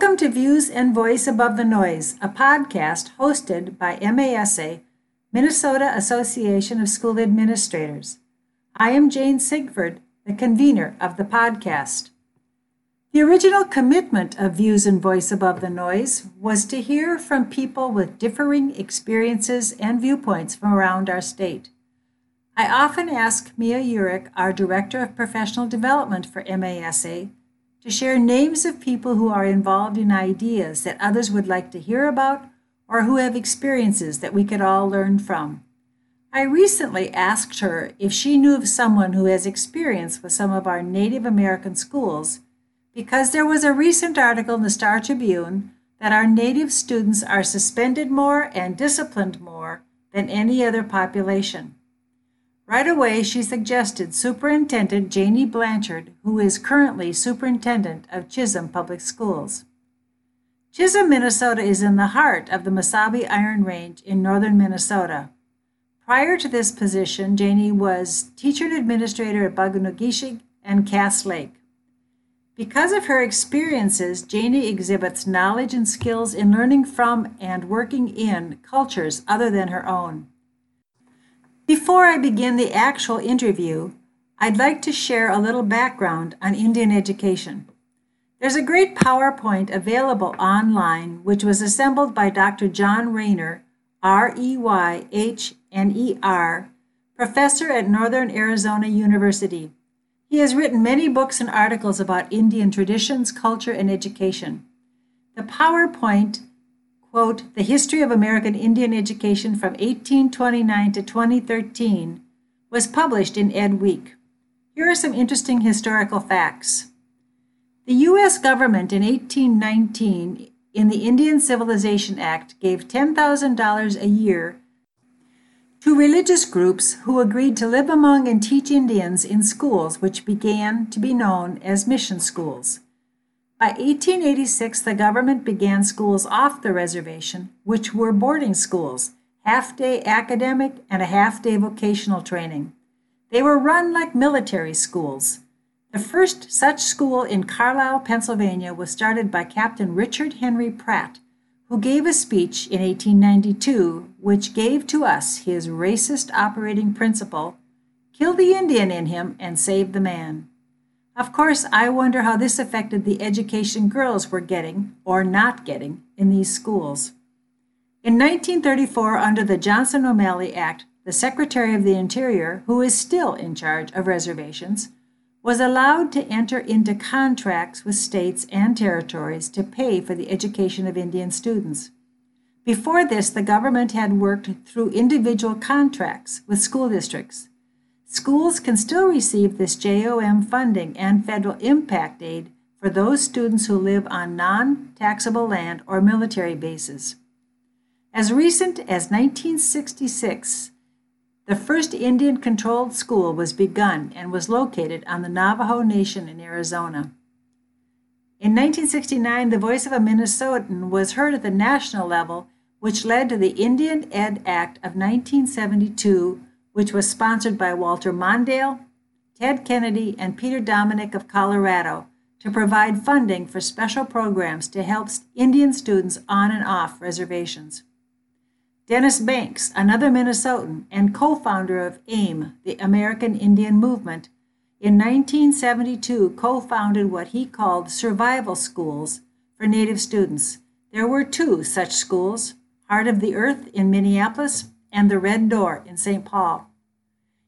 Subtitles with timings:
[0.00, 4.80] Welcome to Views and Voice Above the Noise, a podcast hosted by MASA,
[5.30, 8.16] Minnesota Association of School Administrators.
[8.74, 12.08] I am Jane Sigford, the convener of the podcast.
[13.12, 17.90] The original commitment of Views and Voice Above the Noise was to hear from people
[17.92, 21.68] with differing experiences and viewpoints from around our state.
[22.56, 27.28] I often ask Mia Urick, our Director of Professional Development for MASA,
[27.82, 31.80] to share names of people who are involved in ideas that others would like to
[31.80, 32.44] hear about
[32.88, 35.62] or who have experiences that we could all learn from.
[36.32, 40.66] I recently asked her if she knew of someone who has experience with some of
[40.66, 42.40] our Native American schools
[42.94, 47.42] because there was a recent article in the Star Tribune that our Native students are
[47.42, 51.74] suspended more and disciplined more than any other population.
[52.70, 59.64] Right away, she suggested Superintendent Janie Blanchard, who is currently Superintendent of Chisholm Public Schools.
[60.70, 65.30] Chisholm, Minnesota is in the heart of the Mesabi Iron Range in northern Minnesota.
[66.06, 71.54] Prior to this position, Janie was teacher and administrator at Bug-O-Nay-Ge-Shig and Cass Lake.
[72.54, 78.60] Because of her experiences, Janie exhibits knowledge and skills in learning from and working in
[78.62, 80.28] cultures other than her own.
[81.76, 83.92] Before I begin the actual interview,
[84.40, 87.68] I'd like to share a little background on Indian education.
[88.40, 92.66] There's a great PowerPoint available online which was assembled by Dr.
[92.66, 93.60] John Reyhner,
[94.02, 96.72] R E Y H N E R,
[97.14, 99.70] professor at Northern Arizona University.
[100.28, 104.64] He has written many books and articles about Indian traditions, culture, and education.
[105.36, 106.40] The PowerPoint
[107.10, 112.22] quote, the history of American Indian education from 1829 to 2013
[112.70, 114.14] was published in Ed Week.
[114.74, 116.90] Here are some interesting historical facts.
[117.86, 118.38] The U.S.
[118.38, 124.60] government in 1819, in the Indian Civilization Act, gave $10,000 a year
[125.80, 130.86] to religious groups who agreed to live among and teach Indians in schools which began
[130.90, 132.80] to be known as mission schools.
[133.60, 139.10] By 1886, the government began schools off the reservation, which were boarding schools,
[139.44, 142.72] half day academic and a half day vocational training.
[143.30, 145.40] They were run like military schools.
[145.92, 151.18] The first such school in Carlisle, Pennsylvania was started by Captain Richard Henry Pratt,
[151.68, 157.58] who gave a speech in 1892 which gave to us his racist operating principle
[158.14, 160.49] kill the Indian in him and save the man.
[161.20, 166.02] Of course, I wonder how this affected the education girls were getting or not getting
[166.16, 167.12] in these schools.
[168.02, 173.34] In 1934, under the Johnson O'Malley Act, the Secretary of the Interior, who is still
[173.34, 174.92] in charge of reservations,
[175.42, 180.86] was allowed to enter into contracts with states and territories to pay for the education
[180.86, 181.90] of Indian students.
[182.64, 187.49] Before this, the government had worked through individual contracts with school districts.
[188.12, 192.50] Schools can still receive this JOM funding and federal impact aid
[192.80, 197.14] for those students who live on non taxable land or military bases.
[198.12, 200.72] As recent as 1966,
[201.46, 206.40] the first Indian controlled school was begun and was located on the Navajo Nation in
[206.40, 207.12] Arizona.
[208.40, 212.48] In 1969, the voice of a Minnesotan was heard at the national level,
[212.80, 216.40] which led to the Indian Ed Act of 1972
[216.80, 218.80] which was sponsored by Walter Mondale,
[219.38, 222.06] Ted Kennedy, and Peter Dominick of Colorado
[222.38, 227.82] to provide funding for special programs to help Indian students on and off reservations.
[228.86, 234.30] Dennis Banks, another Minnesotan and co founder of AIM, the American Indian Movement,
[234.80, 239.20] in 1972 co founded what he called survival schools
[239.58, 240.60] for Native students.
[240.94, 242.54] There were two such schools
[242.88, 246.24] Heart of the Earth in Minneapolis and the Red Door in St.
[246.24, 246.69] Paul.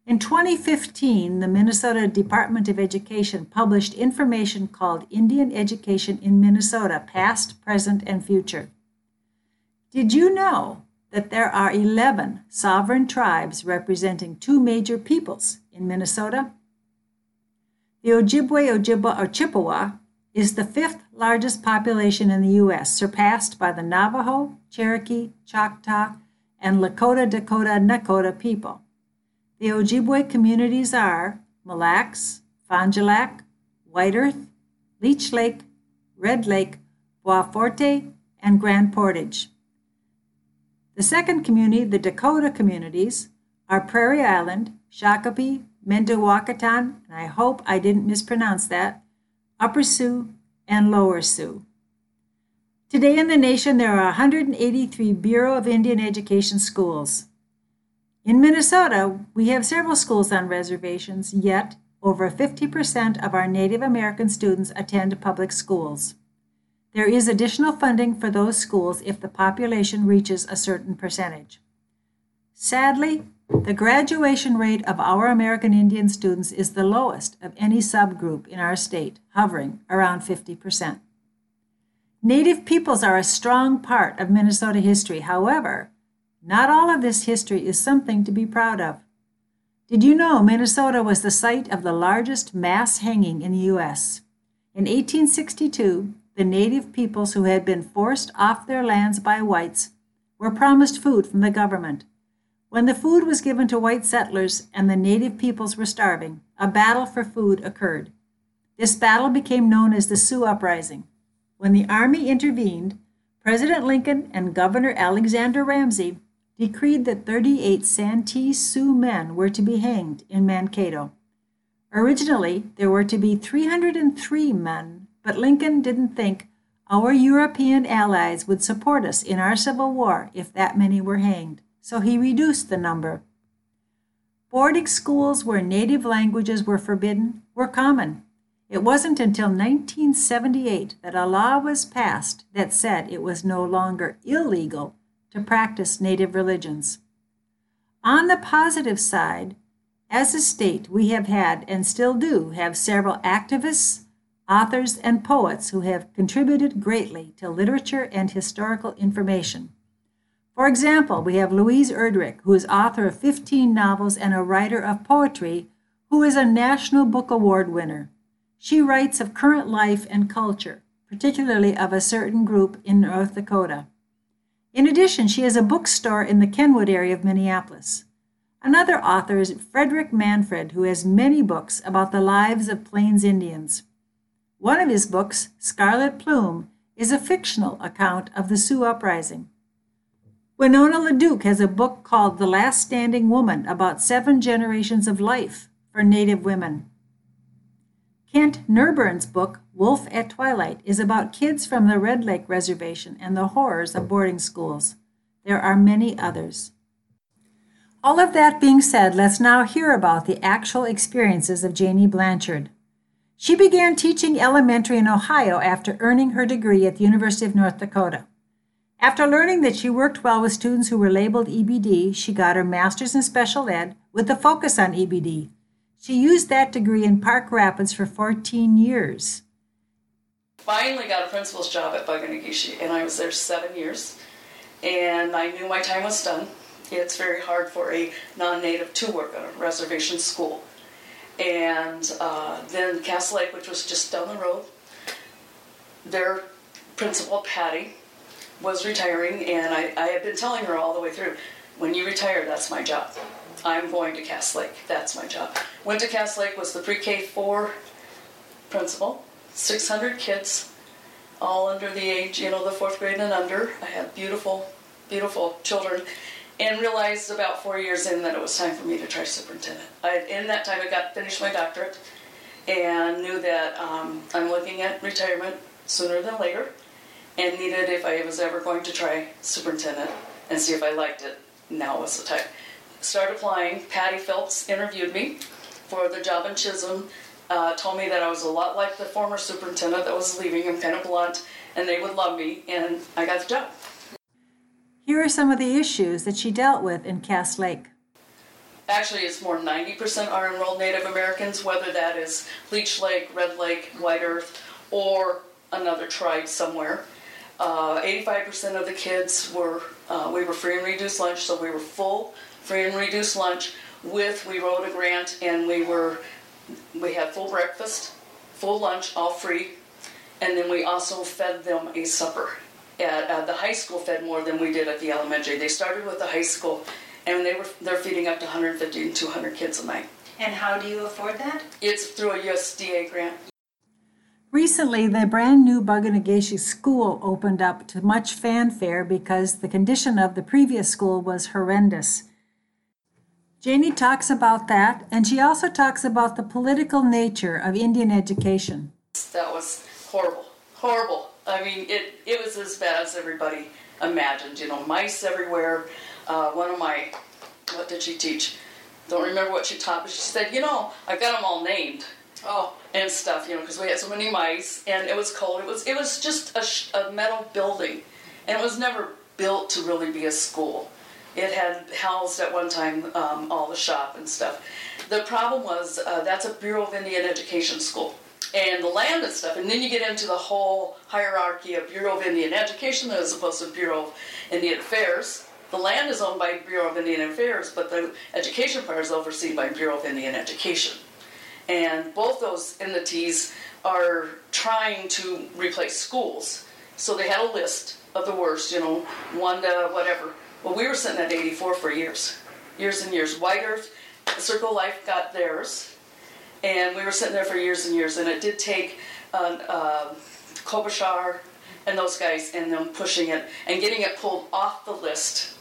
[0.04, 7.62] In 2015, the Minnesota Department of Education published information called Indian Education in Minnesota Past,
[7.62, 8.70] Present, and Future.
[9.92, 10.82] Did you know
[11.12, 16.50] that there are 11 sovereign tribes representing two major peoples in Minnesota?
[18.02, 19.92] The Ojibwe Ojibwa or Chippewa
[20.34, 26.16] is the fifth largest population in the U.S., surpassed by the Navajo, Cherokee, Choctaw,
[26.58, 28.81] and Lakota, Dakota, Nakota people.
[29.62, 33.44] The Ojibwe communities are Mille Lacs, Fond du Lac,
[33.88, 34.48] White Earth,
[35.00, 35.60] Leech Lake,
[36.18, 36.78] Red Lake,
[37.22, 38.06] Bois Forte,
[38.40, 39.50] and Grand Portage.
[40.96, 43.28] The second community, the Dakota communities,
[43.68, 49.04] are Prairie Island, Shakopee, Mdewakanton, and I hope I didn't mispronounce that,
[49.60, 50.34] Upper Sioux,
[50.66, 51.64] and Lower Sioux.
[52.88, 57.26] Today in the nation, there are 183 Bureau of Indian Education schools.
[58.24, 64.28] In Minnesota, we have several schools on reservations, yet over 50% of our Native American
[64.28, 66.14] students attend public schools.
[66.94, 71.60] There is additional funding for those schools if the population reaches a certain percentage.
[72.54, 78.46] Sadly, the graduation rate of our American Indian students is the lowest of any subgroup
[78.46, 81.00] in our state, hovering around 50%.
[82.22, 85.20] Native peoples are a strong part of Minnesota history.
[85.20, 85.90] However,
[86.44, 88.98] not all of this history is something to be proud of.
[89.86, 94.22] Did you know Minnesota was the site of the largest mass hanging in the U.S.?
[94.74, 99.90] In 1862, the native peoples who had been forced off their lands by whites
[100.38, 102.04] were promised food from the government.
[102.70, 106.66] When the food was given to white settlers and the native peoples were starving, a
[106.66, 108.10] battle for food occurred.
[108.78, 111.04] This battle became known as the Sioux Uprising.
[111.58, 112.98] When the Army intervened,
[113.40, 116.18] President Lincoln and Governor Alexander Ramsey
[116.66, 121.10] decreed that 38 Santee Sioux men were to be hanged in Mankato.
[121.92, 126.46] Originally, there were to be 303 men, but Lincoln didn't think
[126.88, 131.62] our European allies would support us in our Civil War if that many were hanged,
[131.80, 133.22] so he reduced the number.
[134.48, 138.22] Boarding schools where native languages were forbidden were common.
[138.68, 144.18] It wasn't until 1978 that a law was passed that said it was no longer
[144.24, 144.94] illegal
[145.32, 146.98] to practice native religions.
[148.04, 149.56] On the positive side,
[150.10, 154.04] as a state, we have had and still do have several activists,
[154.48, 159.70] authors, and poets who have contributed greatly to literature and historical information.
[160.54, 164.80] For example, we have Louise Erdrich, who is author of 15 novels and a writer
[164.80, 165.68] of poetry,
[166.10, 168.10] who is a National Book Award winner.
[168.58, 173.86] She writes of current life and culture, particularly of a certain group in North Dakota.
[174.72, 178.04] In addition, she has a bookstore in the Kenwood area of Minneapolis.
[178.62, 183.82] Another author is Frederick Manfred, who has many books about the lives of Plains Indians.
[184.58, 189.48] One of his books, Scarlet Plume, is a fictional account of the Sioux Uprising.
[190.56, 195.68] Winona LaDuke has a book called The Last Standing Woman about seven generations of life
[195.92, 196.88] for Native women.
[198.32, 203.36] Kent Nerburn's book, Wolf at Twilight, is about kids from the Red Lake Reservation and
[203.36, 204.96] the horrors of boarding schools.
[205.44, 206.72] There are many others.
[208.02, 212.70] All of that being said, let's now hear about the actual experiences of Janie Blanchard.
[213.36, 217.76] She began teaching elementary in Ohio after earning her degree at the University of North
[217.76, 218.26] Dakota.
[218.98, 222.64] After learning that she worked well with students who were labeled EBD, she got her
[222.64, 225.50] master's in special ed with a focus on EBD.
[226.02, 229.42] She used that degree in Park Rapids for 14 years.
[230.58, 234.18] Finally got a principal's job at Bug-O-Nay-Ge-Shig, and I was there seven years.
[234.82, 236.48] And I knew my time was done.
[236.90, 240.64] It's very hard for a non-native to work at a reservation school.
[241.38, 244.64] And uh, then Cass Lake, which was just down the road,
[246.04, 246.42] their
[246.96, 247.94] principal, Patty,
[248.60, 251.36] was retiring, and I, I had been telling her all the way through,
[251.78, 253.12] when you retire, that's my job.
[253.64, 254.72] I'm going to Cass Lake.
[254.88, 255.56] That's my job.
[255.84, 257.72] Went to Cass Lake, was the pre-K 4
[258.70, 259.24] principal.
[259.54, 260.72] 600 kids,
[261.40, 263.72] all under the age, you know, the fourth grade and under.
[263.82, 264.66] I had beautiful,
[265.10, 266.02] beautiful children
[266.60, 269.88] and realized about four years in that it was time for me to try superintendent.
[270.04, 271.98] I, in that time, I got finished my doctorate
[272.68, 276.70] and knew that um, I'm looking at retirement sooner than later
[277.36, 280.10] and needed if I was ever going to try superintendent
[280.48, 282.44] and see if I liked it, now was the time
[283.04, 283.82] started applying.
[283.86, 285.38] Patty Phelps interviewed me
[285.92, 287.06] for the job in Chisholm.
[287.50, 290.66] Uh, told me that I was a lot like the former superintendent that was leaving.
[290.66, 291.46] I'm kind of blunt,
[291.76, 293.68] and they would love me, and I got the job.
[295.04, 297.88] Here are some of the issues that she dealt with in Cass Lake.
[298.88, 303.92] Actually, it's more 90% are enrolled Native Americans, whether that is Leech Lake, Red Lake,
[303.98, 307.04] White Earth, or another tribe somewhere.
[307.60, 311.68] Uh, 85% of the kids were, uh, we were free and reduced lunch, so we
[311.68, 316.18] were full free and reduced lunch with, we wrote a grant and we were,
[317.00, 318.14] we had full breakfast,
[318.54, 319.70] full lunch, all free,
[320.40, 322.56] and then we also fed them a supper.
[323.00, 325.58] At, at the high school fed more than we did at the elementary.
[325.58, 326.84] They started with the high school
[327.26, 330.08] and they were they're feeding up to 150 and 200 kids a night.
[330.38, 331.62] And how do you afford that?
[331.80, 333.36] It's through a USDA grant.
[334.50, 340.34] Recently, the brand new Bug-O-Nay-Ge-Shig school opened up to much fanfare because the condition of
[340.34, 342.24] the previous school was horrendous.
[343.62, 348.90] Janie talks about that, and she also talks about the political nature of Indian education.
[349.32, 351.30] That was horrible, horrible.
[351.46, 353.68] I mean, it, it was as bad as everybody
[354.02, 354.58] imagined.
[354.58, 355.84] You know, mice everywhere.
[356.26, 357.12] Uh, one of my,
[357.76, 358.56] what did she teach?
[359.08, 362.04] Don't remember what she taught, but she said, you know, I've got them all named.
[362.44, 362.74] Oh.
[362.94, 365.60] And stuff, you know, because we had so many mice, and it was cold.
[365.60, 368.02] It was it was just a, sh- a metal building,
[368.48, 370.90] and it was never built to really be a school.
[371.36, 374.62] It had housed at one time um, all the shop and stuff.
[375.08, 378.14] The problem was uh, that's a Bureau of Indian Education school
[378.54, 379.56] and the land and stuff.
[379.56, 383.62] And then you get into the whole hierarchy of Bureau of Indian Education as opposed
[383.62, 384.14] to Bureau of
[384.50, 385.48] Indian Affairs.
[385.70, 389.56] The land is owned by Bureau of Indian Affairs, but the education part is overseen
[389.56, 390.98] by Bureau of Indian Education.
[391.68, 396.66] And both those entities are trying to replace schools.
[396.96, 399.00] So they had a list of the worst, you know,
[399.34, 400.34] one to whatever.
[400.64, 402.38] Well, we were sitting at 84 for years,
[402.78, 403.38] years and years.
[403.38, 403.92] White Earth,
[404.38, 405.96] Circle Life got theirs,
[406.62, 408.16] and we were sitting there for years and years.
[408.16, 409.00] And it did take
[409.34, 410.14] uh, uh,
[410.64, 411.38] Klobuchar
[411.86, 415.56] and those guys and them pushing it and getting it pulled off the list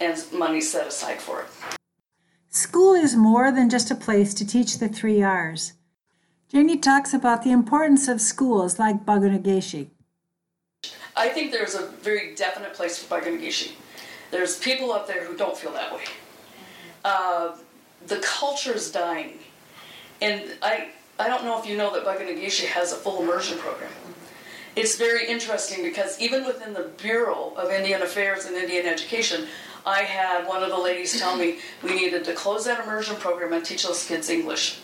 [0.00, 1.48] and money set aside for it.
[2.48, 5.72] School is more than just a place to teach the three R's.
[6.48, 9.88] Janie talks about the importance of schools like Bug-O-Nay-Ge-Shig.
[11.16, 13.72] I think there's a very definite place for Bug-O-Nay-Ge-Shig.
[14.30, 16.04] There's people up there who don't feel that way.
[17.04, 17.56] Uh,
[18.06, 19.38] the culture is dying.
[20.20, 23.90] And I, I don't know if you know that Bug-O-Nay-Ge-Shig has a full immersion program.
[24.74, 29.46] It's very interesting because even within the Bureau of Indian Affairs and Indian Education,
[29.86, 33.52] I had one of the ladies tell me we needed to close that immersion program
[33.52, 34.80] and teach those kids English.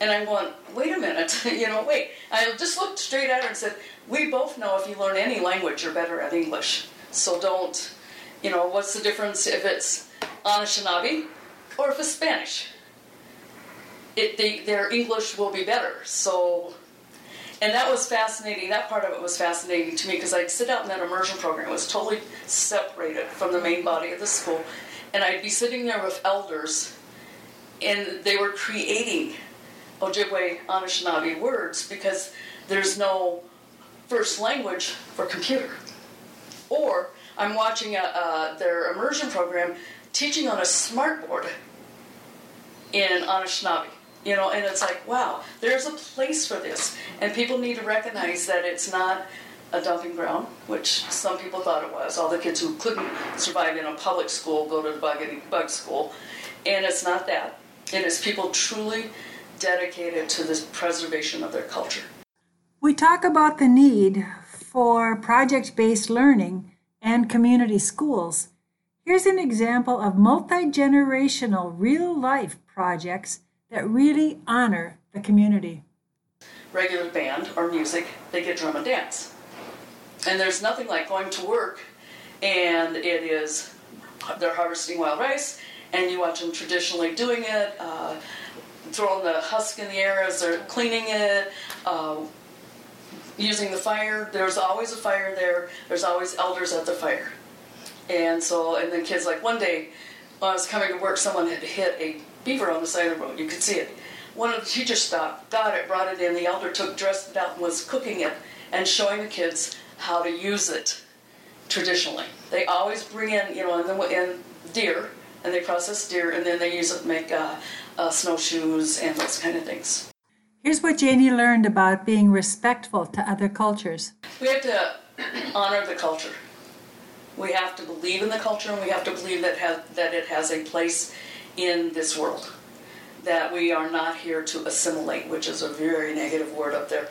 [0.00, 2.10] And I'm going, wait a minute, you know, wait.
[2.30, 3.74] I just looked straight at her and said,
[4.08, 6.86] we both know if you learn any language, you're better at English.
[7.10, 7.92] So don't,
[8.42, 10.08] you know, what's the difference if it's
[10.44, 11.26] Anishinaabe
[11.76, 12.68] or if it's Spanish?
[14.16, 15.94] It, they, their English will be better.
[16.04, 16.74] So,
[17.62, 18.70] and that was fascinating.
[18.70, 21.38] That part of it was fascinating to me because I'd sit out in that immersion
[21.38, 21.68] program.
[21.68, 24.62] It was totally separated from the main body of the school.
[25.14, 26.96] And I'd be sitting there with elders,
[27.80, 29.34] and they were creating
[30.00, 32.32] Ojibwe Anishinaabe words because
[32.68, 33.42] there's no
[34.08, 35.70] first language for computer.
[36.68, 39.76] Or I'm watching a, their immersion program
[40.12, 41.48] teaching on a smartboard
[42.92, 43.86] in Anishinaabe.
[44.24, 46.96] You know, and it's like, wow, there's a place for this.
[47.20, 49.26] And people need to recognize that it's not
[49.72, 52.18] a dumping ground, which some people thought it was.
[52.18, 55.18] All the kids who couldn't survive in a public school go to the bug,
[55.48, 56.12] bug school.
[56.66, 57.60] And it's not that.
[57.92, 59.04] It is people truly
[59.60, 62.02] dedicated to the preservation of their culture.
[62.80, 68.48] We talk about the need for project based learning and community schools.
[69.04, 73.40] Here's an example of multi generational real life projects
[73.70, 75.84] that really honor the community.
[76.72, 79.34] Regular band or music, they get drum and dance.
[80.26, 81.80] And there's nothing like going to work
[82.42, 83.74] and it is,
[84.38, 85.60] they're harvesting wild rice
[85.92, 88.14] and you watch them traditionally doing it, uh,
[88.90, 91.52] throwing the husk in the air as they're cleaning it,
[91.86, 92.16] uh,
[93.38, 94.28] using the fire.
[94.32, 97.32] There's always a fire there, there's always elders at the fire.
[98.10, 99.88] And so, and then kids, like one day
[100.38, 103.18] when I was coming to work, someone had hit a beaver on the side of
[103.18, 103.38] the road.
[103.38, 103.90] You could see it.
[104.34, 106.34] One of the teachers stopped, got it, brought it in.
[106.34, 108.32] The elder took, dressed it out, and was cooking it
[108.72, 111.02] and showing the kids how to use it
[111.68, 112.26] traditionally.
[112.50, 114.38] They always bring in, you know, and then in
[114.72, 115.10] deer,
[115.44, 117.56] and they process deer, and then they use it to make uh,
[117.98, 120.10] uh, snowshoes and those kind of things.
[120.64, 124.12] Here's what Janie learned about being respectful to other cultures.
[124.40, 124.94] We have to
[125.54, 126.32] honor the culture.
[127.36, 130.26] We have to believe in the culture, and we have to believe that that it
[130.26, 131.14] has a place
[131.56, 132.52] in this world.
[133.22, 137.08] That we are not here to assimilate, which is a very negative word up there.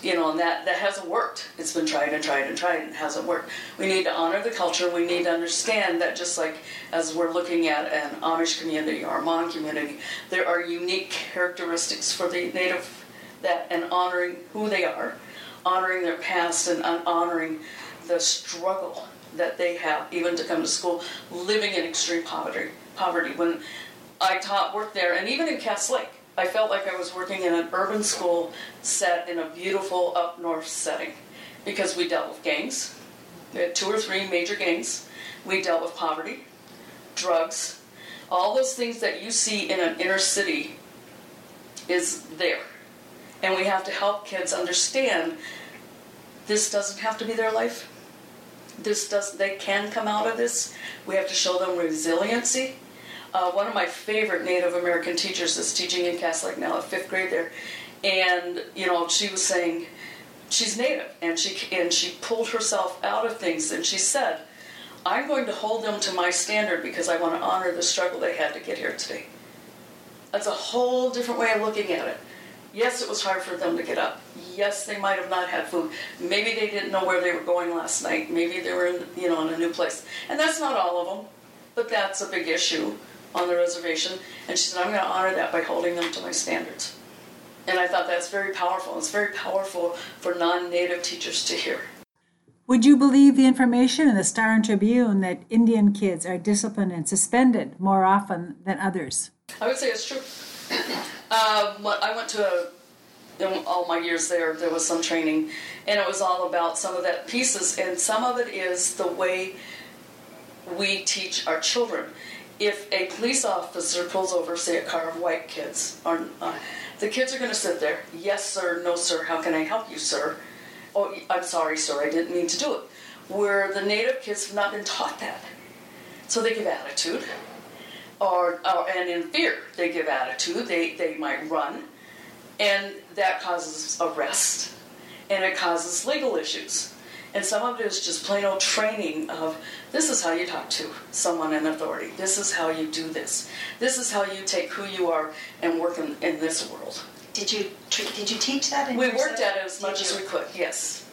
[0.00, 1.48] You know, and that, that hasn't worked.
[1.58, 3.50] It's been tried and tried and tried and hasn't worked.
[3.78, 4.88] We need to honor the culture.
[4.94, 6.58] We need to understand that just like
[6.92, 9.98] as we're looking at an Amish community or a Hmong community,
[10.30, 13.04] there are unique characteristics for the Native
[13.42, 15.16] that and honoring who they are,
[15.64, 17.60] honoring their past and honoring
[18.06, 22.70] the struggle that they have even to come to school, living in extreme poverty.
[22.96, 23.34] Poverty.
[23.34, 23.60] When
[24.20, 27.42] I taught work there, and even in Cass Lake, I felt like I was working
[27.42, 31.14] in an urban school set in a beautiful up north setting
[31.64, 32.94] because we dealt with gangs.
[33.52, 35.08] We had two or three major gangs.
[35.44, 36.44] We dealt with poverty,
[37.16, 37.80] drugs,
[38.30, 40.76] all those things that you see in an inner city
[41.88, 42.60] is there.
[43.42, 45.38] And we have to help kids understand
[46.46, 47.90] this doesn't have to be their life.
[48.80, 50.72] This does they can come out of this.
[51.04, 52.76] We have to show them resiliency.
[53.34, 56.84] Uh, one of my favorite Native American teachers is teaching in Cass Lake now at
[56.84, 57.52] fifth grade there,
[58.02, 59.86] and you know she was saying
[60.50, 64.40] she's native and she and she pulled herself out of things and she said
[65.04, 68.18] i'm going to hold them to my standard because i want to honor the struggle
[68.18, 69.26] they had to get here today.
[70.32, 72.18] That's a whole different way of looking at it.
[72.72, 74.20] Yes it was hard for them to get up.
[74.54, 75.90] Yes they might have not had food.
[76.20, 78.30] Maybe they didn't know where they were going last night.
[78.30, 80.04] Maybe they were in you know in a new place.
[80.28, 81.26] And that's not all of them
[81.74, 82.92] but that's a big issue
[83.34, 84.18] on the reservation
[84.48, 86.98] and she said i'm going to honor that by holding them to my standards
[87.68, 88.96] and I thought that's very powerful.
[88.96, 91.80] It's very powerful for non native teachers to hear.
[92.66, 96.92] Would you believe the information in the Star and Tribune that Indian kids are disciplined
[96.92, 99.30] and suspended more often than others?
[99.60, 100.20] I would say it's true.
[101.30, 102.68] Uh, I went to a,
[103.38, 105.50] in all my years there, there was some training,
[105.86, 109.06] and it was all about some of that pieces, and some of it is the
[109.06, 109.56] way
[110.78, 112.06] we teach our children.
[112.58, 116.18] If a police officer pulls over, say, a car of white kids, uh,
[116.98, 118.00] the kids are going to sit there.
[118.12, 118.82] Yes, sir.
[118.84, 119.24] No, sir.
[119.24, 120.36] How can I help you, sir?
[120.94, 122.02] Oh, I'm sorry, sir.
[122.02, 122.80] I didn't mean to do it.
[123.28, 125.40] Where the native kids have not been taught that.
[126.26, 127.24] So they give attitude.
[128.20, 130.66] Or, or and in fear, they give attitude.
[130.66, 131.84] They, they might run.
[132.58, 134.74] And that causes arrest.
[135.30, 136.92] And it causes legal issues.
[137.34, 139.58] And some of it is just plain old training of
[139.92, 142.10] this is how you talk to someone in authority.
[142.16, 143.50] This is how you do this.
[143.78, 145.32] This is how you take who you are
[145.62, 147.02] and work in, in this world.
[147.34, 148.90] Did you did you teach that?
[148.90, 150.46] we worked at it as much as we could.
[150.54, 151.06] Yes,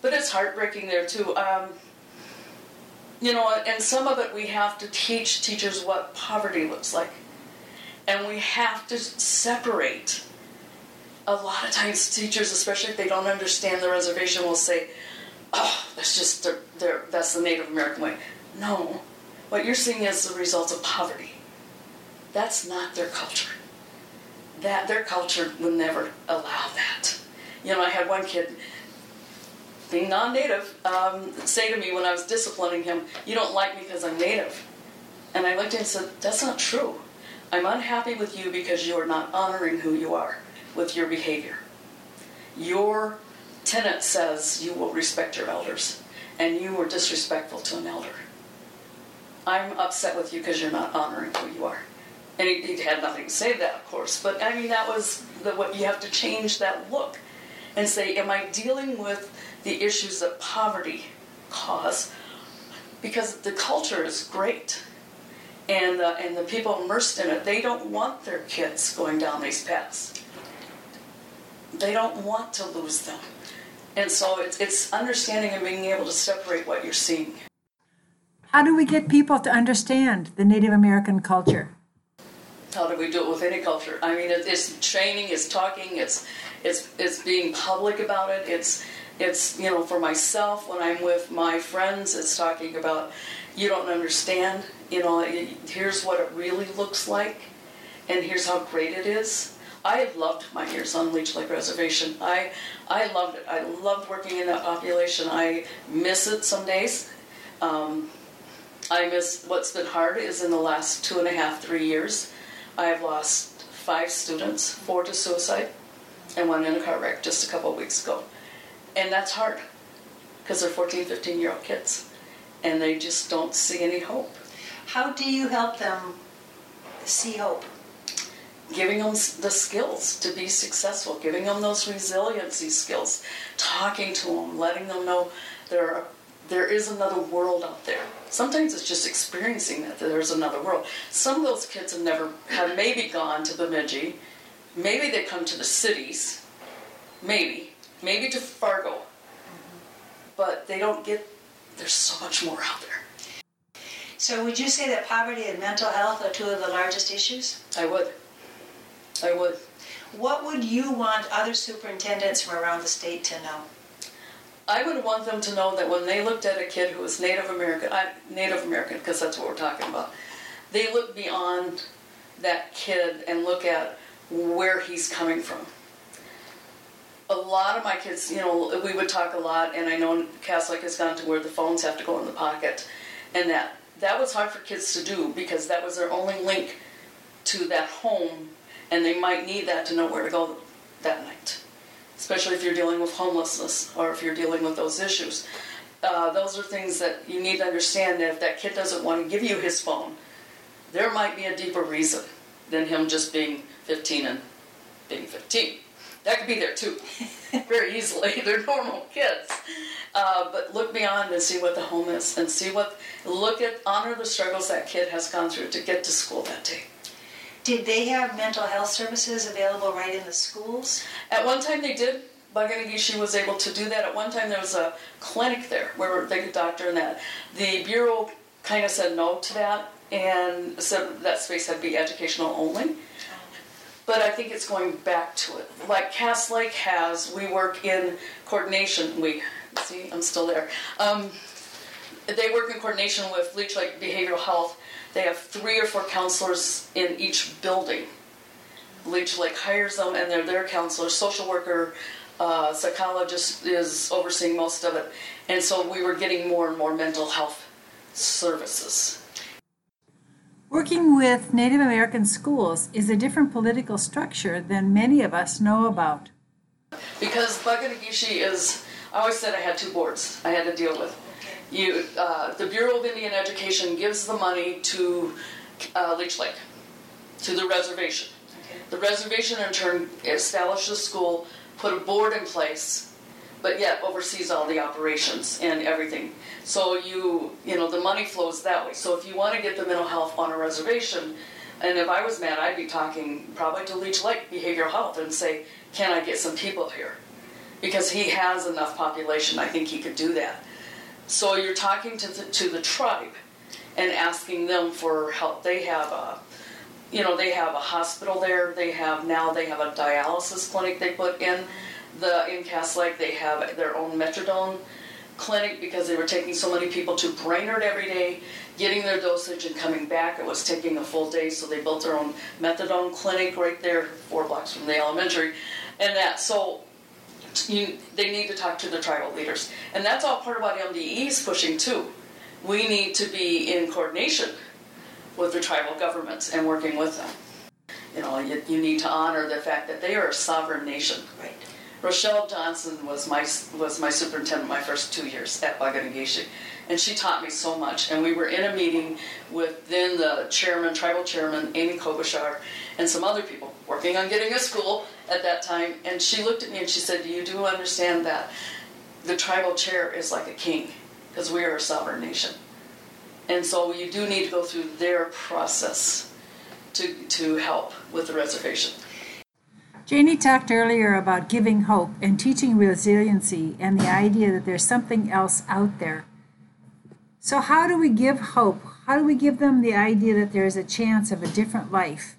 [0.00, 1.36] but it's heartbreaking there too.
[1.36, 1.70] Um,
[3.20, 7.10] you know, and some of it we have to teach teachers what poverty looks like,
[8.06, 10.22] and we have to separate.
[11.26, 14.88] A lot of times, teachers, especially if they don't understand the reservation, will say,
[15.52, 16.46] oh, that's just
[16.78, 18.16] their, that's the Native American way.
[18.58, 19.00] No,
[19.48, 21.32] what you're seeing is the result of poverty.
[22.32, 23.50] That's not their culture.
[24.60, 27.18] That their culture would never allow that.
[27.64, 28.56] You know, I had one kid,
[29.90, 33.82] being non-native, um, say to me when I was disciplining him, "You don't like me
[33.82, 34.62] because I'm native,"
[35.34, 37.00] and I looked at him and said, "That's not true.
[37.50, 40.38] I'm unhappy with you because you are not honoring who you are
[40.74, 41.60] with your behavior.
[42.56, 43.18] Your
[43.68, 46.02] tenet says you will respect your elders,
[46.38, 48.14] and you were disrespectful to an elder.
[49.46, 51.80] I'm upset with you because you're not honoring who you are.
[52.38, 54.88] And he, he, had nothing to say to that, of course, but I mean, that
[54.88, 57.18] was the, what you have to change that look
[57.76, 59.32] and say, Am I dealing with
[59.64, 61.04] the issues that poverty
[61.50, 62.12] cause?
[63.02, 64.82] Because the culture is great.
[65.68, 69.62] And, and the people immersed in it, they don't want their kids going down these
[69.64, 70.14] paths.
[71.74, 73.18] They don't want to lose them.
[73.98, 77.34] And so it's, it's understanding and being able to separate what you're seeing.
[78.52, 81.70] How do we get people to understand the Native American culture?
[82.72, 83.98] How do we do it with any culture?
[84.00, 86.24] I mean, it's training, it's talking, it's
[86.62, 88.48] it's it's being public about it.
[88.48, 88.84] It's
[89.18, 93.10] it's you know for myself when I'm with my friends, it's talking about
[93.56, 94.62] you don't understand.
[94.90, 95.22] You know,
[95.66, 97.40] here's what it really looks like,
[98.08, 99.57] and here's how great it is
[99.88, 102.16] I have loved my years on Leech Lake Reservation.
[102.20, 102.52] I,
[102.88, 103.46] I loved it.
[103.48, 105.28] I loved working in that population.
[105.30, 107.10] I miss it some days.
[107.62, 108.10] Um,
[108.90, 112.30] I miss what's been hard is in the last two and a half, three years,
[112.76, 115.70] I have lost five students, four to suicide,
[116.36, 118.24] and one in a car wreck just a couple weeks ago.
[118.94, 119.58] And that's hard
[120.42, 122.10] because they're 14, 15 year old kids
[122.62, 124.36] and they just don't see any hope.
[124.88, 126.12] How do you help them
[127.06, 127.64] see hope?
[128.72, 133.22] Giving them the skills to be successful, giving them those resiliency skills,
[133.56, 135.30] talking to them, letting them know
[135.70, 136.04] there are,
[136.48, 138.04] there is another world out there.
[138.30, 140.86] Sometimes it's just experiencing that, that there's another world.
[141.10, 144.16] Some of those kids have never have maybe gone to Bemidji,
[144.76, 146.44] maybe they come to the cities,
[147.22, 147.70] maybe,
[148.02, 148.98] maybe to Fargo,
[150.36, 151.26] but they don't get.
[151.76, 153.82] There's so much more out there.
[154.18, 157.62] So, would you say that poverty and mental health are two of the largest issues?
[157.78, 158.08] I would.
[159.24, 159.58] I would.
[160.16, 163.62] What would you want other superintendents from around the state to know?
[164.66, 167.20] I would want them to know that when they looked at a kid who was
[167.20, 170.12] Native American, I, Native American, because that's what we're talking about,
[170.72, 171.84] they look beyond
[172.42, 173.98] that kid and look at
[174.30, 175.66] where he's coming from.
[177.30, 180.26] A lot of my kids, you know, we would talk a lot, and I know
[180.42, 182.88] Cass Lake has gone to where the phones have to go in the pocket,
[183.34, 186.76] and that that was hard for kids to do because that was their only link
[187.44, 188.50] to that home
[188.90, 190.56] and they might need that to know where to go
[191.02, 191.62] that night,
[192.16, 195.46] especially if you're dealing with homelessness or if you're dealing with those issues.
[196.02, 199.22] Uh, those are things that you need to understand that if that kid doesn't want
[199.22, 200.14] to give you his phone,
[200.92, 202.24] there might be a deeper reason
[202.70, 204.40] than him just being 15 and
[205.08, 205.78] being 15.
[206.24, 206.98] That could be there too,
[207.68, 208.40] very easily.
[208.44, 209.50] They're normal kids.
[210.14, 213.80] Uh, but look beyond and see what the home is and see what, look at,
[213.86, 216.84] honor the struggles that kid has gone through to get to school that day.
[217.68, 221.04] Did they have mental health services available right in the schools?
[221.30, 222.22] At one time they did.
[222.54, 224.06] Bug-O-Nay-Ge-Shig was able to do that.
[224.06, 227.20] At one time there was a clinic there where they could doctor and that.
[227.58, 228.30] The Bureau
[228.62, 232.94] kind of said no to that and said that space had to be educational only.
[234.06, 235.70] But I think it's going back to it.
[235.90, 239.20] Like Cass Lake has, we work in coordination.
[239.20, 239.42] We,
[239.80, 240.70] see, I'm still there.
[240.98, 241.28] Um,
[242.26, 244.80] they work in coordination with Leech Lake Behavioral Health.
[245.14, 248.04] They have three or four counselors in each building.
[249.06, 251.14] Leech Lake hires them, and they're their counselors.
[251.14, 251.94] Social worker,
[252.38, 255.10] uh, psychologist is overseeing most of it,
[255.48, 257.66] and so we were getting more and more mental health
[258.12, 259.22] services.
[260.70, 265.86] Working with Native American schools is a different political structure than many of us know
[265.86, 266.28] about.
[267.18, 271.16] Because Bug-O-Nay-Ge-Shig is, I always said I had two boards I had to deal with.
[271.70, 275.34] You, uh, the Bureau of Indian Education gives the money to
[275.94, 276.54] uh, Leech Lake,
[277.42, 278.28] to the reservation.
[278.90, 283.14] The reservation in turn established a school, put a board in place,
[283.60, 286.34] but yet oversees all the operations and everything.
[286.64, 288.94] So you, you know, the money flows that way.
[288.94, 291.34] So if you want to get the mental health on a reservation,
[291.80, 295.32] and if I was mad, I'd be talking probably to Leech Lake Behavioral Health and
[295.32, 297.16] say, can I get some people here?
[297.80, 300.64] Because he has enough population, I think he could do that.
[301.28, 303.32] So you're talking to the, to the tribe
[303.98, 305.62] and asking them for help.
[305.62, 306.40] They have a,
[307.12, 308.72] you know, they have a hospital there.
[308.72, 311.64] They have now they have a dialysis clinic they put in
[312.18, 313.18] the in Cass Lake.
[313.18, 314.78] They have their own methadone
[315.36, 318.40] clinic because they were taking so many people to Brainerd every day,
[318.78, 320.38] getting their dosage and coming back.
[320.38, 324.06] It was taking a full day, so they built their own methadone clinic right there,
[324.30, 325.52] four blocks from the elementary,
[326.00, 326.40] and that.
[326.40, 326.80] So
[327.68, 329.72] you, they need to talk to the tribal leaders.
[329.94, 332.06] And that's all part of what MDE is pushing too.
[332.64, 334.50] We need to be in coordination
[335.36, 337.30] with the tribal governments and working with them.
[338.14, 341.22] You know, you, you need to honor the fact that they are a sovereign nation.
[341.40, 341.54] Right.
[342.00, 343.40] Rochelle Johnson was my
[343.76, 346.46] was my superintendent my first two years at Bug-O-Nay-Ge-Shig,
[346.88, 348.12] and she taught me so much.
[348.12, 349.18] And we were in a meeting
[349.50, 352.58] with then the chairman, tribal chairman, Amy Klobuchar,
[352.98, 355.94] and some other people working on getting a school at that time.
[356.04, 358.50] And she looked at me and she said, "You do understand that
[359.24, 360.92] the tribal chair is like a king,
[361.30, 362.54] because we are a sovereign nation,
[363.48, 366.30] and so you do need to go through their process
[366.94, 368.94] to to help with the reservation."
[370.06, 375.30] Janie talked earlier about giving hope and teaching resiliency and the idea that there's something
[375.30, 376.24] else out there.
[377.40, 378.80] So, how do we give hope?
[379.04, 381.92] How do we give them the idea that there is a chance of a different
[381.92, 382.37] life?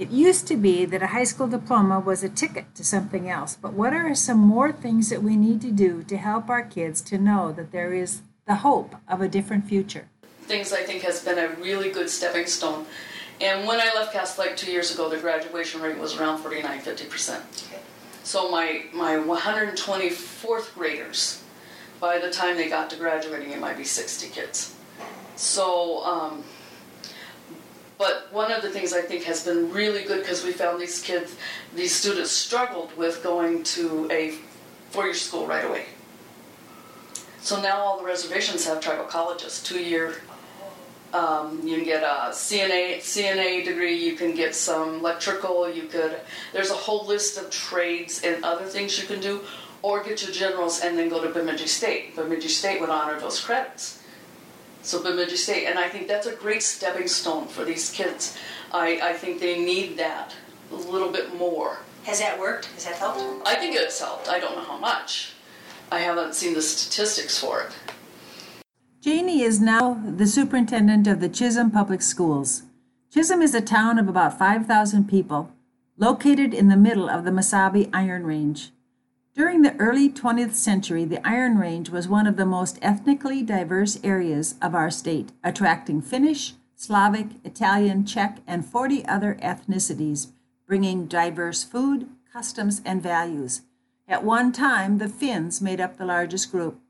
[0.00, 3.54] It used to be that a high school diploma was a ticket to something else,
[3.54, 7.02] but what are some more things that we need to do to help our kids
[7.02, 10.08] to know that there is the hope of a different future?
[10.44, 12.86] Things I think has been a really good stepping stone
[13.42, 16.80] and when I left Cass Lake two years ago, the graduation rate was around 49,
[16.80, 17.40] 50%.
[18.22, 21.42] So my, my 124th graders,
[22.00, 24.74] by the time they got to graduating, it might be 60 kids.
[25.36, 26.44] So, um,
[28.00, 31.02] but one of the things I think has been really good because we found these
[31.02, 31.36] kids,
[31.76, 34.30] these students struggled with going to a
[34.90, 35.84] four-year school right away.
[37.42, 40.14] So now all the reservations have tribal colleges, two-year
[41.12, 43.96] um, you can get a CNA CNA degree.
[43.96, 45.68] You can get some electrical.
[45.68, 46.20] You could.
[46.52, 49.40] There's a whole list of trades and other things you can do,
[49.82, 52.14] or get your generals and then go to Bemidji State.
[52.14, 53.99] Bemidji State would honor those credits.
[54.82, 58.36] So Bemidji State, and I think that's a great stepping stone for these kids.
[58.72, 60.34] I, I think they need that
[60.72, 61.78] a little bit more.
[62.04, 62.66] Has that worked?
[62.66, 63.46] Has that helped?
[63.46, 64.28] I think it's helped.
[64.28, 65.34] I don't know how much.
[65.92, 67.72] I haven't seen the statistics for it.
[69.02, 72.62] Janie is now the superintendent of the Chisholm Public Schools.
[73.12, 75.52] Chisholm is a town of about 5,000 people,
[75.98, 78.70] located in the middle of the Mesabi Iron Range.
[79.32, 83.98] During the early 20th century, the Iron Range was one of the most ethnically diverse
[84.02, 90.32] areas of our state, attracting Finnish, Slavic, Italian, Czech, and 40 other ethnicities,
[90.66, 93.62] bringing diverse food, customs, and values.
[94.08, 96.80] At one time, the Finns made up the largest group.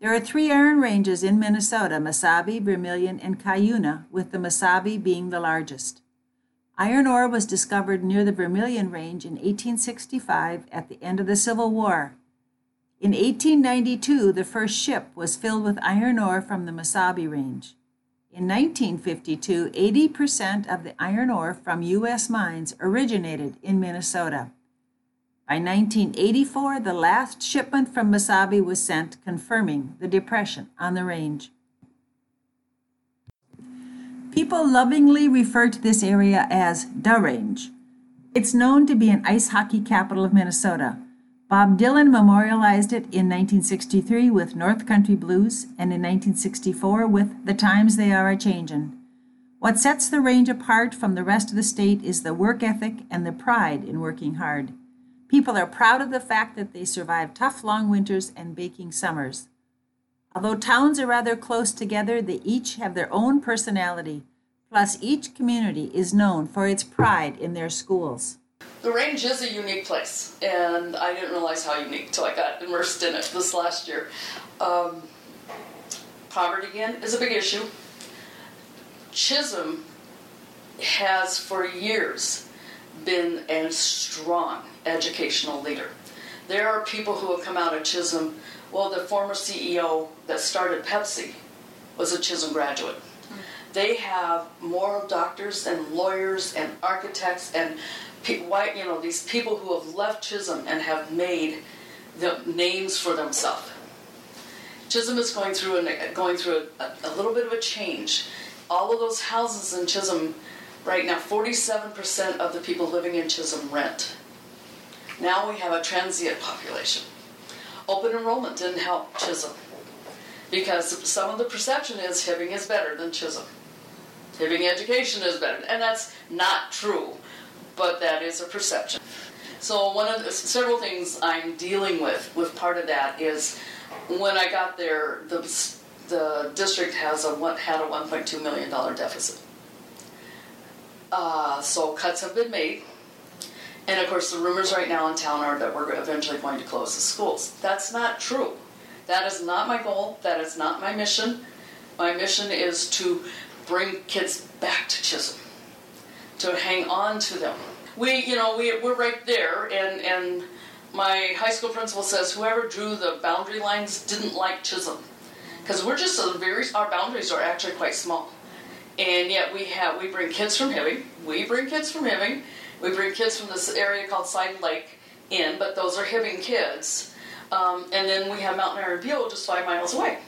[0.00, 5.28] There are three iron ranges in Minnesota Mesabi, Vermilion, and Cuyuna, with the Mesabi being
[5.28, 6.00] the largest.
[6.78, 11.34] Iron ore was discovered near the Vermilion Range in 1865 at the end of the
[11.34, 12.16] Civil War.
[13.00, 17.74] In 1892, the first ship was filled with iron ore from the Mesabi Range.
[18.30, 22.28] In 1952, 80% of the iron ore from U.S.
[22.28, 24.50] mines originated in Minnesota.
[25.48, 31.52] By 1984, the last shipment from Mesabi was sent, confirming the depression on the range.
[34.36, 37.70] People lovingly refer to this area as the Range.
[38.34, 40.98] It's known to be an ice hockey capital of Minnesota.
[41.48, 47.54] Bob Dylan memorialized it in 1963 with North Country Blues and in 1964 with The
[47.54, 48.98] Times They Are a Changin'.
[49.58, 53.04] What sets the range apart from the rest of the state is the work ethic
[53.10, 54.74] and the pride in working hard.
[55.28, 59.48] People are proud of the fact that they survive tough long winters and baking summers.
[60.36, 64.22] Although towns are rather close together, they each have their own personality.
[64.68, 68.36] Plus, each community is known for its pride in their schools.
[68.82, 72.62] The range is a unique place, and I didn't realize how unique until I got
[72.62, 74.08] immersed in it this last year.
[74.60, 75.04] Um,
[76.28, 77.64] poverty again is a big issue.
[79.12, 79.86] Chisholm
[80.82, 82.46] has for years
[83.06, 85.88] been a strong educational leader.
[86.46, 88.34] There are people who have come out of Chisholm.
[88.76, 91.32] Well, the former CEO that started Pepsi
[91.96, 92.96] was a Chisholm graduate.
[93.72, 97.78] They have moral doctors and lawyers and architects and
[98.50, 101.62] white, you know, these people who have left Chisholm and have made
[102.18, 103.70] the names for themselves.
[104.90, 108.26] Chisholm is going through an, going through a, a little bit of a change.
[108.68, 110.34] All of those houses in Chisholm
[110.84, 114.16] right now, 47% of the people living in Chisholm rent.
[115.18, 117.04] Now we have a transient population.
[117.88, 119.54] Open enrollment didn't help Chisholm
[120.50, 123.46] because some of the perception is Hibbing is better than Chisholm.
[124.38, 127.14] Hibbing education is better, and that's not true,
[127.74, 129.00] but that is a perception.
[129.60, 133.58] So one of the several things I'm dealing with with part of that is
[134.08, 135.40] when I got there, the
[136.08, 139.40] the district has a had a 1.2 million dollar deficit.
[141.10, 142.82] Uh, so cuts have been made
[143.88, 146.64] and of course, the rumors right now in town are that we're eventually going to
[146.64, 147.56] close the schools.
[147.62, 148.52] That's not true.
[149.06, 150.18] That is not my goal.
[150.22, 151.40] That is not my mission.
[151.98, 153.22] My mission is to
[153.66, 155.40] bring kids back to Chisholm,
[156.38, 157.56] to hang on to them.
[157.96, 160.44] We, you know, we, we're right there, and, and
[160.92, 164.98] my high school principal says whoever drew the boundary lines didn't like Chisholm.
[165.62, 168.30] Because we're just a very, our boundaries are actually quite small.
[168.98, 172.42] And yet we have, we bring kids from Hibbing, we bring kids from Hibbing,
[172.82, 174.98] we bring kids from this area called Side Lake
[175.30, 177.14] in, but those are Hibbing kids.
[177.52, 180.18] Um, and then we have Mountain Iron Buhl just five miles away.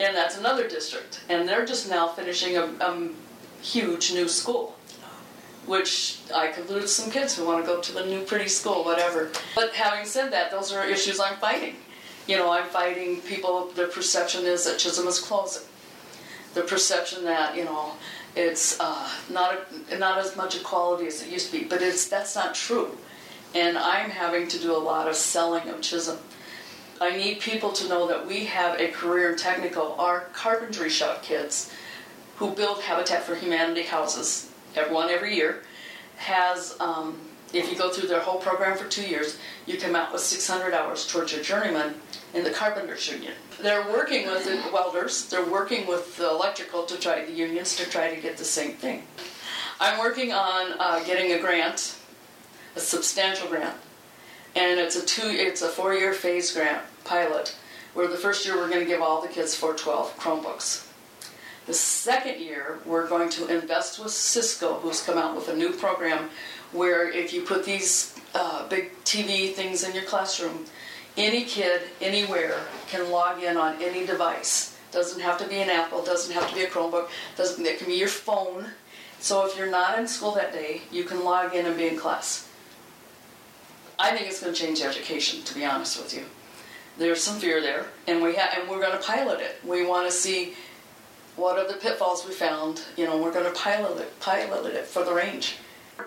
[0.00, 1.22] And that's another district.
[1.28, 3.08] And they're just now finishing a, a
[3.62, 4.76] huge new school,
[5.66, 8.84] which I could lose some kids who want to go to the new pretty school,
[8.84, 9.30] whatever.
[9.54, 11.76] But having said that, those are issues I'm fighting.
[12.26, 15.62] You know, I'm fighting people, their perception is that Chisholm is closing.
[16.54, 17.92] The perception that, you know,
[18.36, 19.58] it's uh, not
[19.90, 22.96] a, not as much equality as it used to be, but it's that's not true.
[23.54, 26.18] And I'm having to do a lot of selling of Chisholm.
[27.00, 29.94] I need people to know that we have a career in technical.
[29.98, 31.72] Our carpentry shop kids,
[32.36, 34.50] who build Habitat for Humanity houses,
[34.88, 35.62] one every year,
[36.16, 36.76] has.
[36.80, 37.18] Um,
[37.52, 40.74] if you go through their whole program for two years, you come out with 600
[40.74, 41.94] hours towards your journeyman
[42.34, 43.32] in the carpenters union.
[43.60, 47.88] They're working with the welders, they're working with the electrical to try the unions to
[47.88, 49.04] try to get the same thing.
[49.80, 51.96] I'm working on uh, getting a grant,
[52.76, 53.76] a substantial grant,
[54.56, 57.56] and it's a two, it's a four-year phase grant pilot,
[57.94, 60.88] where the first year we're going to give all the kids 412 Chromebooks.
[61.66, 65.72] The second year, we're going to invest with Cisco, who's come out with a new
[65.72, 66.28] program
[66.72, 70.66] where if you put these uh, big TV things in your classroom,
[71.16, 74.76] any kid, anywhere, can log in on any device.
[74.90, 77.88] Doesn't have to be an Apple, doesn't have to be a Chromebook, doesn't it can
[77.88, 78.66] be your phone.
[79.20, 81.96] So if you're not in school that day, you can log in and be in
[81.96, 82.48] class.
[83.98, 86.24] I think it's going to change education, to be honest with you.
[86.98, 89.58] There's some fear there, and we ha- and we're going to pilot it.
[89.64, 90.54] We want to see
[91.36, 92.82] what are the pitfalls we found.
[92.96, 95.56] You know, we're going to pilot it, pilot it for the range.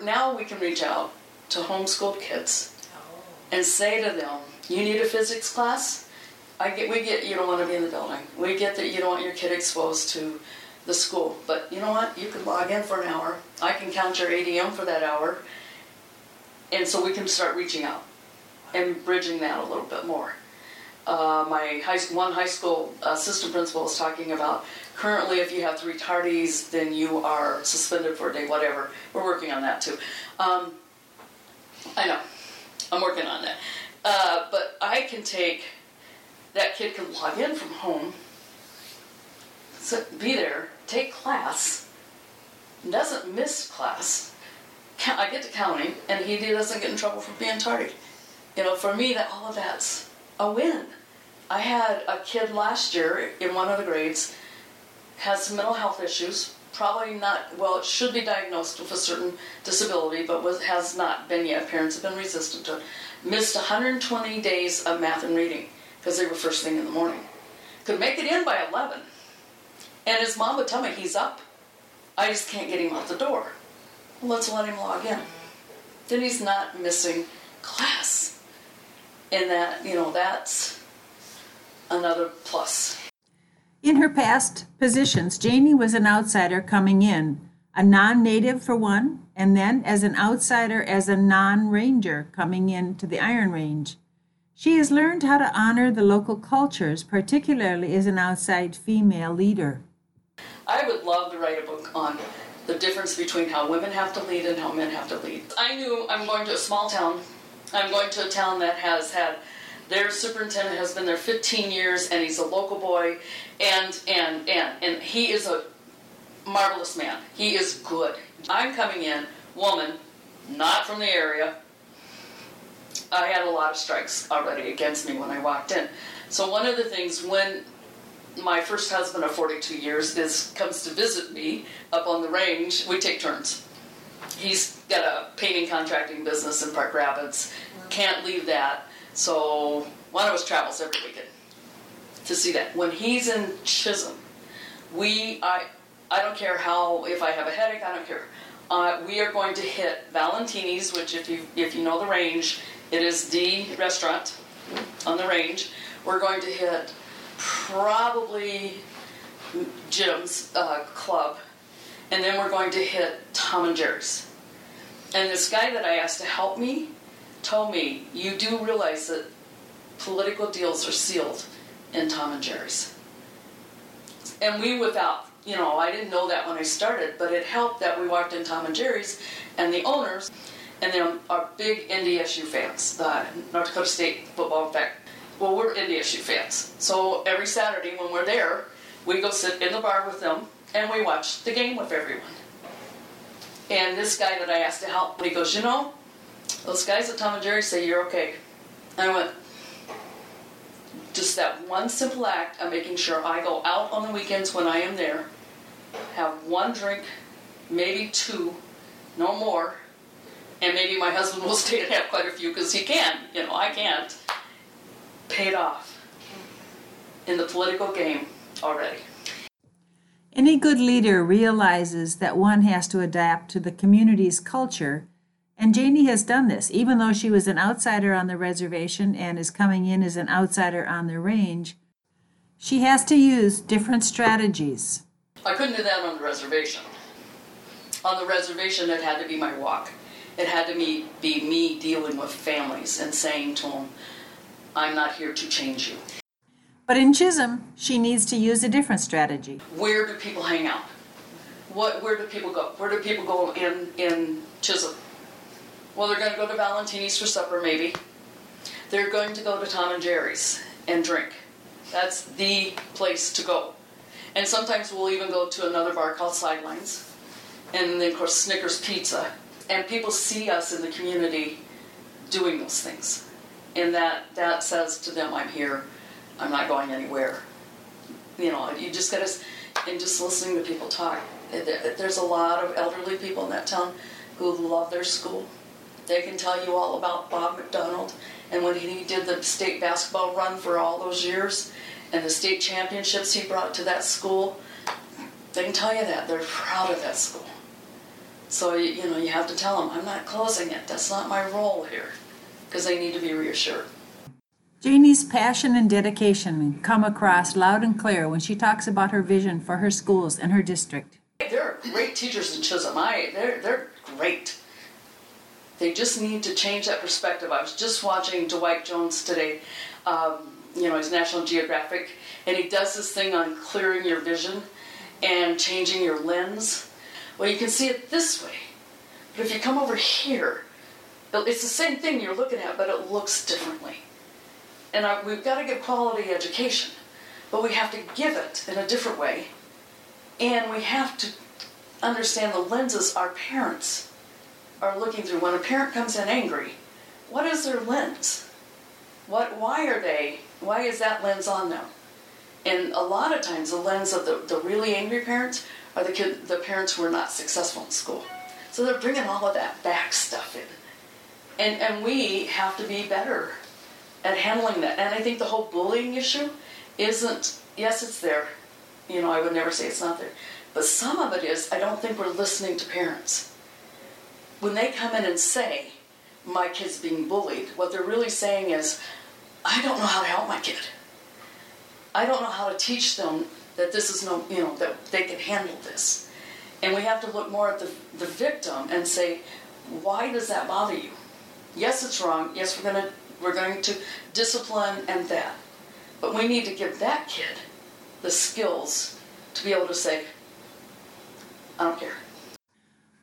[0.02, 1.12] Now we can reach out
[1.50, 2.77] to homeschooled kids
[3.50, 6.08] and say to them, you need a physics class?
[6.60, 8.20] I get, we get you don't want to be in the building.
[8.36, 10.40] We get that you don't want your kid exposed to
[10.86, 11.36] the school.
[11.46, 12.18] But you know what?
[12.18, 13.36] You can log in for an hour.
[13.62, 15.38] I can count your ADM for that hour.
[16.72, 18.02] And so we can start reaching out
[18.74, 20.34] and bridging that a little bit more.
[21.06, 25.78] Uh, my high, one high school assistant principal was talking about currently if you have
[25.78, 28.90] three tardies, then you are suspended for a day, whatever.
[29.14, 29.96] We're working on that too.
[30.38, 30.74] Um,
[31.96, 32.20] I know.
[32.90, 33.56] I'm working on that.
[34.04, 35.64] Uh, but I can take,
[36.54, 38.12] that kid can log in from home,
[40.18, 41.88] be there, take class,
[42.88, 44.34] doesn't miss class,
[45.06, 47.92] I get to counting, and he doesn't get in trouble for being tardy.
[48.56, 50.86] You know, for me, that all of that's a win.
[51.50, 54.34] I had a kid last year in one of the grades
[55.18, 56.54] has some mental health issues.
[56.78, 57.58] Probably not.
[57.58, 59.32] Well, it should be diagnosed with a certain
[59.64, 61.68] disability, but was, has not been yet.
[61.68, 62.84] Parents have been resistant to it.
[63.24, 67.18] Missed 120 days of math and reading because they were first thing in the morning.
[67.84, 69.00] Could make it in by 11,
[70.06, 71.40] and his mom would tell me he's up.
[72.16, 73.48] I just can't get him out the door.
[74.22, 75.18] Well, let's let him log in.
[76.06, 77.24] Then he's not missing
[77.60, 78.40] class.
[79.32, 80.80] And that, you know, that's
[81.90, 83.07] another plus.
[83.82, 87.40] In her past positions, Janie was an outsider coming in,
[87.76, 92.70] a non native for one, and then as an outsider as a non ranger coming
[92.70, 93.96] in to the Iron Range.
[94.52, 99.82] She has learned how to honor the local cultures, particularly as an outside female leader.
[100.66, 102.18] I would love to write a book on
[102.66, 105.44] the difference between how women have to lead and how men have to lead.
[105.56, 107.20] I knew I'm going to a small town.
[107.72, 109.36] I'm going to a town that has had
[109.88, 113.18] their superintendent has been there 15 years and he's a local boy
[113.60, 115.64] and and and and he is a
[116.46, 117.20] marvelous man.
[117.36, 118.16] He is good.
[118.48, 119.94] I'm coming in, woman,
[120.48, 121.56] not from the area.
[123.12, 125.88] I had a lot of strikes already against me when I walked in.
[126.28, 127.64] So one of the things when
[128.42, 132.86] my first husband of 42 years is comes to visit me up on the range.
[132.86, 133.66] We take turns.
[134.36, 137.52] He's got a painting contracting business in Park Rapids.
[137.90, 138.87] Can't leave that.
[139.18, 141.26] So one of us travels every weekend
[142.26, 142.76] to see that.
[142.76, 144.16] When he's in Chisholm,
[144.94, 145.64] we I
[146.08, 148.26] I don't care how if I have a headache, I don't care.
[148.70, 152.60] Uh, we are going to hit Valentini's, which if you if you know the range,
[152.92, 154.38] it is the restaurant
[155.04, 155.72] on the range.
[156.04, 156.94] We're going to hit
[157.38, 158.74] probably
[159.90, 161.38] Jim's uh, club,
[162.12, 164.30] and then we're going to hit Tom and Jerry's.
[165.12, 166.90] And this guy that I asked to help me
[167.48, 169.24] told me, You do realize that
[169.98, 171.46] political deals are sealed
[171.94, 172.94] in Tom and Jerry's.
[174.42, 177.80] And we, without, you know, I didn't know that when I started, but it helped
[177.80, 179.20] that we walked in Tom and Jerry's
[179.56, 180.30] and the owners,
[180.82, 184.66] and they are big NDSU fans, the North Dakota State football.
[184.66, 185.08] In fact,
[185.40, 186.74] well, we're NDSU fans.
[186.78, 188.66] So every Saturday when we're there,
[189.06, 192.22] we go sit in the bar with them and we watch the game with everyone.
[193.70, 195.94] And this guy that I asked to help, he goes, You know,
[196.64, 198.34] those guys at Tom and Jerry say you're okay.
[198.96, 199.30] And I went,
[201.12, 204.66] Just that one simple act of making sure I go out on the weekends when
[204.66, 205.26] I am there,
[206.14, 207.02] have one drink,
[207.70, 208.54] maybe two,
[209.16, 209.74] no more,
[210.60, 213.18] and maybe my husband will stay and have quite a few because he can.
[213.34, 214.16] You know, I can't
[215.28, 215.98] paid off
[217.26, 218.26] in the political game
[218.62, 218.98] already.
[220.32, 225.07] Any good leader realizes that one has to adapt to the community's culture,
[225.58, 229.38] and Janie has done this, even though she was an outsider on the reservation and
[229.38, 231.76] is coming in as an outsider on the range.
[232.56, 235.02] She has to use different strategies.
[235.44, 236.82] I couldn't do that on the reservation.
[238.04, 239.90] On the reservation, it had to be my walk.
[240.36, 243.88] It had to be, be me dealing with families and saying to them,
[244.76, 245.96] I'm not here to change you.
[246.86, 249.60] But in Chisholm, she needs to use a different strategy.
[249.74, 250.84] Where do people hang out?
[251.74, 252.72] What, where do people go?
[252.76, 254.94] Where do people go in, in Chisholm?
[255.98, 257.92] Well, they're going to go to Valentini's for supper, maybe.
[258.90, 261.30] They're going to go to Tom and Jerry's and drink.
[261.90, 263.74] That's the place to go.
[264.36, 267.12] And sometimes we'll even go to another bar called Sidelines.
[267.74, 269.32] And then, of course, Snickers Pizza.
[269.68, 271.58] And people see us in the community
[272.30, 273.28] doing those things
[273.78, 275.84] and that that says to them, "I'm here.
[276.38, 277.42] I'm not going anywhere."
[278.38, 279.30] You know, you just gotta,
[279.88, 281.20] and just listening to people talk.
[281.50, 283.94] There's a lot of elderly people in that town
[284.38, 285.46] who love their school.
[286.08, 288.14] They can tell you all about Bob McDonald
[288.50, 291.70] and when he did the state basketball run for all those years
[292.12, 294.58] and the state championships he brought to that school.
[295.52, 297.44] They can tell you that they're proud of that school.
[298.48, 300.86] So you know you have to tell them, I'm not closing it.
[300.86, 302.12] That's not my role here
[302.68, 303.84] because they need to be reassured.
[304.80, 309.60] Janie's passion and dedication come across loud and clear when she talks about her vision
[309.60, 311.18] for her schools and her district.
[311.50, 312.96] There are great teachers in Chisholm.
[312.96, 314.56] I, they're, they're great.
[315.78, 317.52] They just need to change that perspective.
[317.52, 319.60] I was just watching Dewitt Jones today.
[320.06, 320.38] Um,
[320.74, 322.10] you know, he's National Geographic,
[322.46, 324.62] and he does this thing on clearing your vision
[325.22, 326.90] and changing your lens.
[327.36, 328.54] Well, you can see it this way,
[329.36, 330.64] but if you come over here,
[331.32, 333.96] it's the same thing you're looking at, but it looks differently.
[334.92, 336.92] And our, we've got to give quality education,
[337.50, 339.46] but we have to give it in a different way.
[340.40, 341.28] And we have to
[342.02, 344.07] understand the lenses our parents
[344.80, 346.72] are looking through when a parent comes in angry,
[347.30, 348.48] what is their lens?
[349.26, 351.84] What why are they why is that lens on them?
[352.64, 355.64] And a lot of times the lens of the, the really angry parents
[355.94, 358.24] are the kid the parents who are not successful in school.
[358.72, 360.62] So they're bringing all of that back stuff in.
[361.58, 363.52] And and we have to be better
[364.24, 364.98] at handling that.
[364.98, 366.50] And I think the whole bullying issue
[366.96, 368.48] isn't yes it's there.
[369.08, 370.30] You know, I would never say it's not there.
[370.74, 373.52] But some of it is I don't think we're listening to parents.
[374.60, 375.92] When they come in and say,
[376.44, 379.00] my kid's being bullied, what they're really saying is,
[379.64, 380.78] I don't know how to help my kid.
[382.14, 383.44] I don't know how to teach them
[383.76, 386.30] that this is no, you know, that they can handle this.
[386.82, 389.40] And we have to look more at the, the victim and say,
[390.02, 391.10] why does that bother you?
[391.76, 392.50] Yes, it's wrong.
[392.54, 393.96] Yes, we're gonna we're going to
[394.32, 395.54] discipline and that.
[396.20, 397.56] But we need to give that kid
[398.22, 399.20] the skills
[399.54, 400.24] to be able to say,
[401.78, 402.14] I don't care.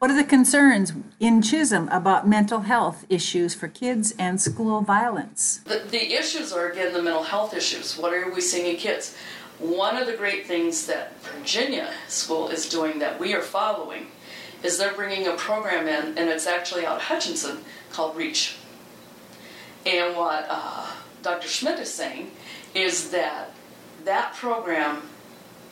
[0.05, 5.61] What are the concerns in Chisholm about mental health issues for kids and school violence?
[5.65, 7.97] The, the issues are, again, the mental health issues.
[7.97, 9.17] What are we seeing in kids?
[9.57, 14.05] One of the great things that Virginia School is doing that we are following
[14.61, 18.57] is they're bringing a program in, and it's actually out of Hutchinson called REACH.
[19.87, 20.85] And what uh,
[21.23, 21.47] Dr.
[21.47, 22.29] Schmidt is saying
[22.75, 23.55] is that
[24.03, 25.01] that program,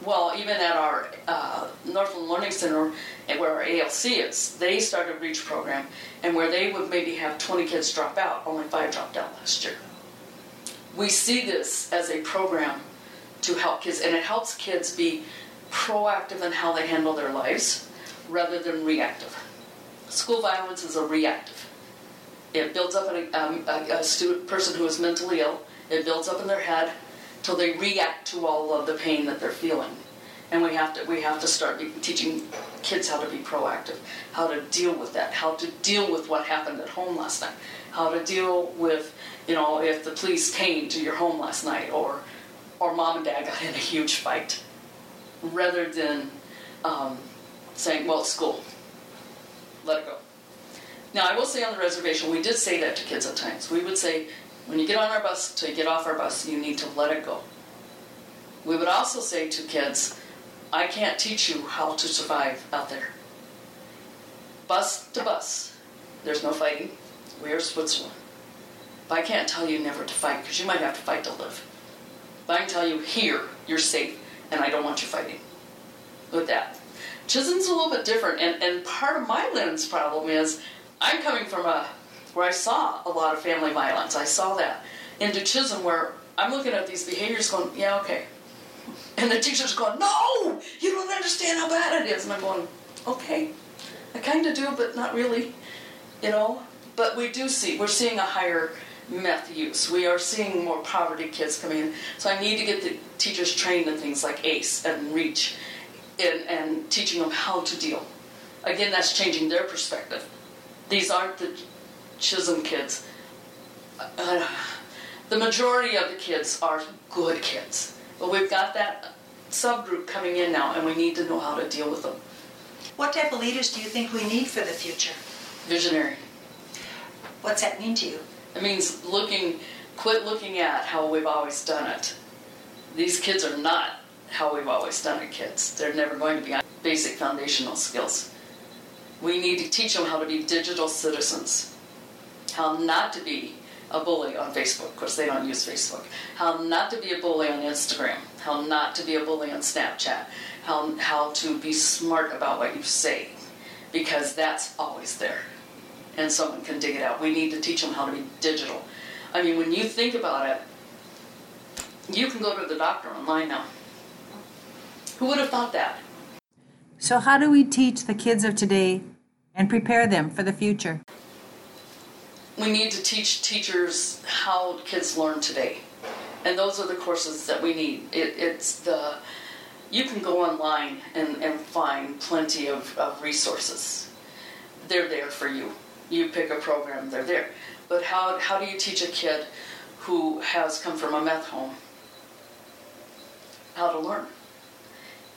[0.05, 2.91] well, even at our uh, Northland Learning Center,
[3.37, 5.85] where our ALC is, they started a REACH program,
[6.23, 9.63] and where they would maybe have 20 kids drop out, only five dropped out last
[9.63, 9.75] year.
[10.95, 12.81] We see this as a program
[13.41, 15.23] to help kids, and it helps kids be
[15.71, 17.89] proactive in how they handle their lives
[18.29, 19.37] rather than reactive.
[20.09, 21.67] School violence is a reactive.
[22.53, 25.61] It builds up in a, um, a, a student, person who is mentally ill.
[25.89, 26.91] It builds up in their head
[27.43, 29.91] till they react to all of the pain that they're feeling.
[30.51, 32.43] And we have to we have to start teaching
[32.83, 33.97] kids how to be proactive,
[34.33, 37.53] how to deal with that, how to deal with what happened at home last night,
[37.91, 39.15] how to deal with
[39.47, 42.21] you know if the police came to your home last night or
[42.79, 44.61] or mom and dad got in a huge fight,
[45.41, 46.29] rather than
[46.85, 47.17] um,
[47.73, 48.61] saying well it's school,
[49.85, 50.17] let it go.
[51.13, 53.69] Now, I will say on the reservation, we did say that to kids at times.
[53.69, 54.27] We would say,
[54.67, 57.11] when you get on our bus to get off our bus, you need to let
[57.11, 57.41] it go.
[58.65, 60.19] We would also say to kids,
[60.71, 63.09] I can't teach you how to survive out there.
[64.67, 65.75] Bus to bus,
[66.23, 66.91] there's no fighting.
[67.43, 68.15] We are Switzerland.
[69.09, 71.33] But I can't tell you never to fight because you might have to fight to
[71.33, 71.65] live.
[72.47, 74.17] But I can tell you here, you're safe,
[74.51, 75.39] and I don't want you fighting.
[76.31, 76.79] With that.
[77.27, 80.61] Chisholm's a little bit different, and, and part of my lens problem is
[80.99, 81.87] I'm coming from a
[82.33, 84.15] where I saw a lot of family violence.
[84.15, 84.83] I saw that
[85.19, 88.25] into Chisholm where I'm looking at these behaviors going, yeah, okay.
[89.17, 92.23] And the teacher's going, no, you don't understand how bad it is.
[92.23, 92.67] And I'm going,
[93.07, 93.49] okay,
[94.15, 95.53] I kind of do, but not really,
[96.21, 96.63] you know.
[96.95, 98.71] But we do see, we're seeing a higher
[99.09, 99.89] meth use.
[99.89, 101.93] We are seeing more poverty kids coming in.
[102.17, 105.55] So I need to get the teachers trained in things like ACE and REACH
[106.19, 108.05] and, and teaching them how to deal.
[108.63, 110.27] Again, that's changing their perspective.
[110.89, 111.57] These aren't the
[112.23, 113.05] Chisholm kids.
[113.99, 114.47] Uh,
[115.29, 117.97] the majority of the kids are good kids.
[118.17, 119.13] But we've got that
[119.51, 122.15] subgroup coming in now, and we need to know how to deal with them.
[122.95, 125.13] What type of leaders do you think we need for the future?
[125.67, 126.15] Visionary.
[127.41, 128.19] What's that mean to you?
[128.55, 129.59] It means looking,
[129.97, 132.15] quit looking at how we've always done it.
[132.95, 133.99] These kids are not
[134.29, 135.75] how we've always done it, kids.
[135.75, 138.31] They're never going to be on basic foundational skills.
[139.21, 141.72] We need to teach them how to be digital citizens,
[142.53, 143.55] how not to be
[143.91, 146.03] a bully on Facebook, of course they don't use Facebook,
[146.35, 149.59] how not to be a bully on Instagram, how not to be a bully on
[149.59, 150.25] Snapchat,
[150.63, 153.29] how, how to be smart about what you say,
[153.91, 155.41] because that's always there
[156.17, 157.19] and someone can dig it out.
[157.19, 158.83] We need to teach them how to be digital.
[159.33, 160.61] I mean, when you think about it,
[162.15, 163.65] you can go to the doctor online now.
[165.17, 165.97] Who would have thought that?
[166.99, 169.01] So, how do we teach the kids of today
[169.55, 171.01] and prepare them for the future.
[172.57, 175.77] We need to teach teachers how kids learn today.
[176.45, 178.09] And those are the courses that we need.
[178.11, 179.15] It, it's the,
[179.89, 184.11] you can go online and, and find plenty of, of resources.
[184.87, 185.71] They're there for you.
[186.09, 187.49] You pick a program, they're there.
[187.87, 189.45] But how, how do you teach a kid
[189.99, 191.75] who has come from a meth home
[193.75, 194.27] how to learn?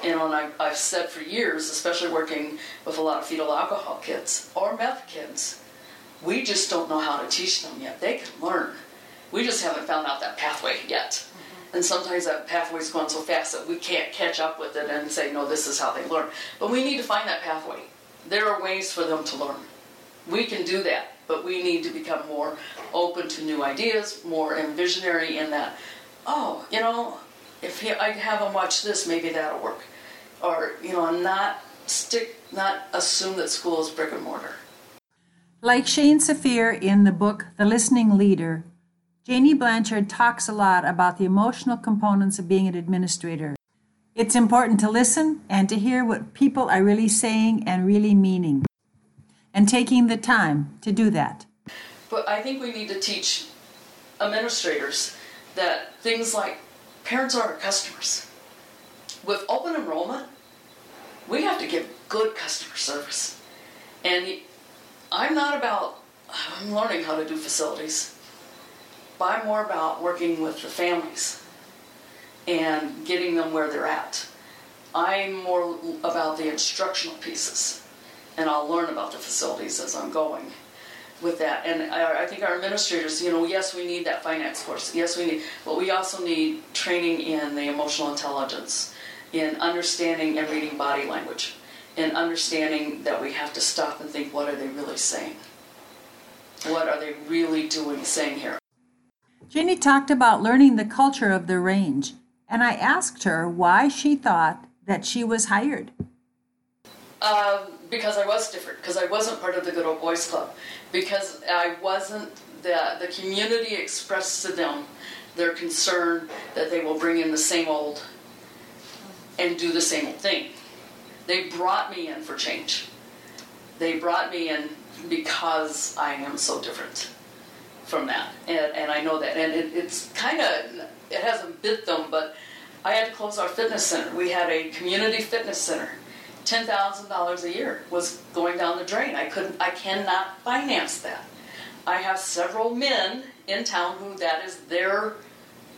[0.02, 3.52] you know, and I, I've said for years, especially working with a lot of fetal
[3.52, 5.62] alcohol kids or meth kids,
[6.24, 8.00] we just don't know how to teach them yet.
[8.00, 8.74] They can learn.
[9.32, 11.12] We just haven't found out that pathway yet.
[11.12, 11.76] Mm-hmm.
[11.76, 15.10] And sometimes that pathway's going so fast that we can't catch up with it and
[15.10, 16.28] say, no, this is how they learn.
[16.58, 17.80] But we need to find that pathway.
[18.28, 19.56] There are ways for them to learn.
[20.28, 22.56] We can do that, but we need to become more
[22.92, 25.76] open to new ideas, more visionary in that,
[26.26, 27.18] oh, you know,
[27.62, 29.84] if he, I have him watch this, maybe that'll work.
[30.42, 34.54] Or, you know, not stick, not assume that school is brick and mortar.
[35.62, 38.64] Like Shane Safir in the book The Listening Leader,
[39.24, 43.56] Janie Blanchard talks a lot about the emotional components of being an administrator.
[44.14, 48.66] It's important to listen and to hear what people are really saying and really meaning,
[49.54, 51.46] and taking the time to do that.
[52.10, 53.46] But I think we need to teach
[54.20, 55.16] administrators
[55.54, 56.58] that things like
[57.02, 58.30] parents are our customers.
[59.24, 60.28] With open enrollment,
[61.26, 63.40] we have to give good customer service.
[64.04, 64.40] And
[65.10, 65.98] I'm not about,
[66.58, 68.18] I'm learning how to do facilities,
[69.18, 71.42] but I'm more about working with the families
[72.46, 74.26] and getting them where they're at.
[74.94, 77.86] I'm more about the instructional pieces,
[78.36, 80.46] and I'll learn about the facilities as I'm going
[81.22, 81.66] with that.
[81.66, 84.94] And I, I, think our administrators, you know, yes, we need that finance course.
[84.94, 88.94] Yes, we need, but we also need training in the emotional intelligence,
[89.32, 91.54] in understanding and reading body language,
[91.96, 95.36] in understanding that we have to stop and think, what are they really saying?
[96.66, 98.58] What are they really doing, saying here?
[99.48, 102.14] Jenny talked about learning the culture of the range,
[102.48, 105.90] and I asked her why she thought that she was hired.
[107.22, 110.54] Um, because I was different, because I wasn't part of the Good Old Boys Club,
[110.92, 112.30] because I wasn't,
[112.62, 114.84] the, the community expressed to them
[115.36, 118.02] their concern that they will bring in the same old
[119.38, 120.50] and do the same old thing.
[121.26, 122.86] They brought me in for change.
[123.78, 124.68] They brought me in
[125.08, 127.10] because I am so different
[127.84, 129.36] from that, and, and I know that.
[129.36, 132.36] And it, it's kind of, it hasn't bit them, but
[132.84, 134.16] I had to close our fitness center.
[134.16, 135.90] We had a community fitness center
[136.46, 139.16] $10,000 a year was going down the drain.
[139.16, 141.24] I couldn't, I cannot finance that.
[141.86, 145.14] I have several men in town who that is their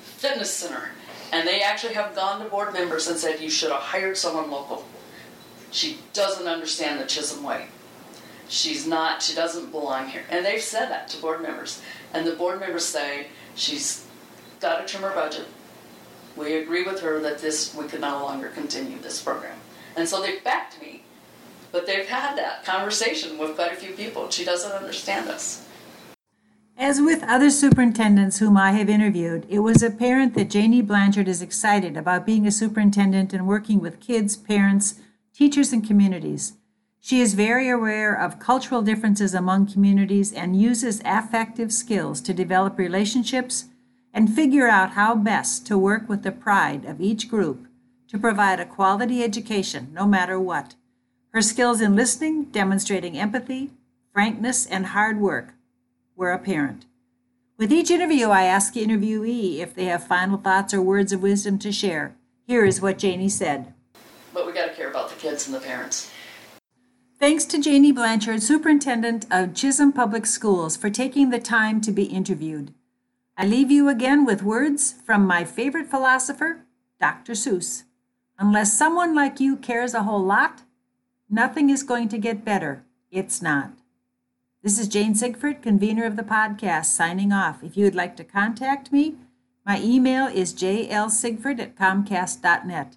[0.00, 0.90] fitness center.
[1.32, 4.50] And they actually have gone to board members and said, You should have hired someone
[4.50, 4.84] local.
[5.70, 7.66] She doesn't understand the Chisholm way.
[8.48, 10.22] She's not, she doesn't belong here.
[10.30, 11.82] And they've said that to board members.
[12.14, 14.06] And the board members say, She's
[14.60, 15.46] got to trim her budget.
[16.36, 19.58] We agree with her that this, we can no longer continue this program.
[19.96, 21.02] And so they've backed me.
[21.72, 24.30] But they've had that conversation with quite a few people.
[24.30, 25.66] She doesn't understand us.
[26.80, 31.42] As with other superintendents whom I have interviewed, it was apparent that Janie Blanchard is
[31.42, 35.00] excited about being a superintendent and working with kids, parents,
[35.38, 36.54] teachers, and communities.
[36.98, 42.76] She is very aware of cultural differences among communities and uses affective skills to develop
[42.76, 43.66] relationships
[44.12, 47.68] and figure out how best to work with the pride of each group
[48.08, 50.74] to provide a quality education no matter what.
[51.32, 53.70] Her skills in listening, demonstrating empathy,
[54.12, 55.54] frankness, and hard work
[56.16, 56.84] were apparent.
[57.56, 61.22] With each interview, I ask the interviewee if they have final thoughts or words of
[61.22, 62.16] wisdom to share.
[62.44, 63.72] Here is what Janie said.
[64.38, 66.12] But we got to care about the kids and the parents.
[67.18, 72.04] Thanks to Janie Blanchard, Superintendent of Chisholm Public Schools, for taking the time to be
[72.04, 72.72] interviewed.
[73.36, 76.60] I leave you again with words from my favorite philosopher,
[77.00, 77.32] Dr.
[77.32, 77.82] Seuss.
[78.38, 80.62] Unless someone like you cares a whole lot,
[81.28, 82.84] nothing is going to get better.
[83.10, 83.72] It's not.
[84.62, 87.64] This is Jane Sigford, convener of the podcast, signing off.
[87.64, 89.16] If you would like to contact me,
[89.66, 92.96] my email is jlsigford at comcast.net.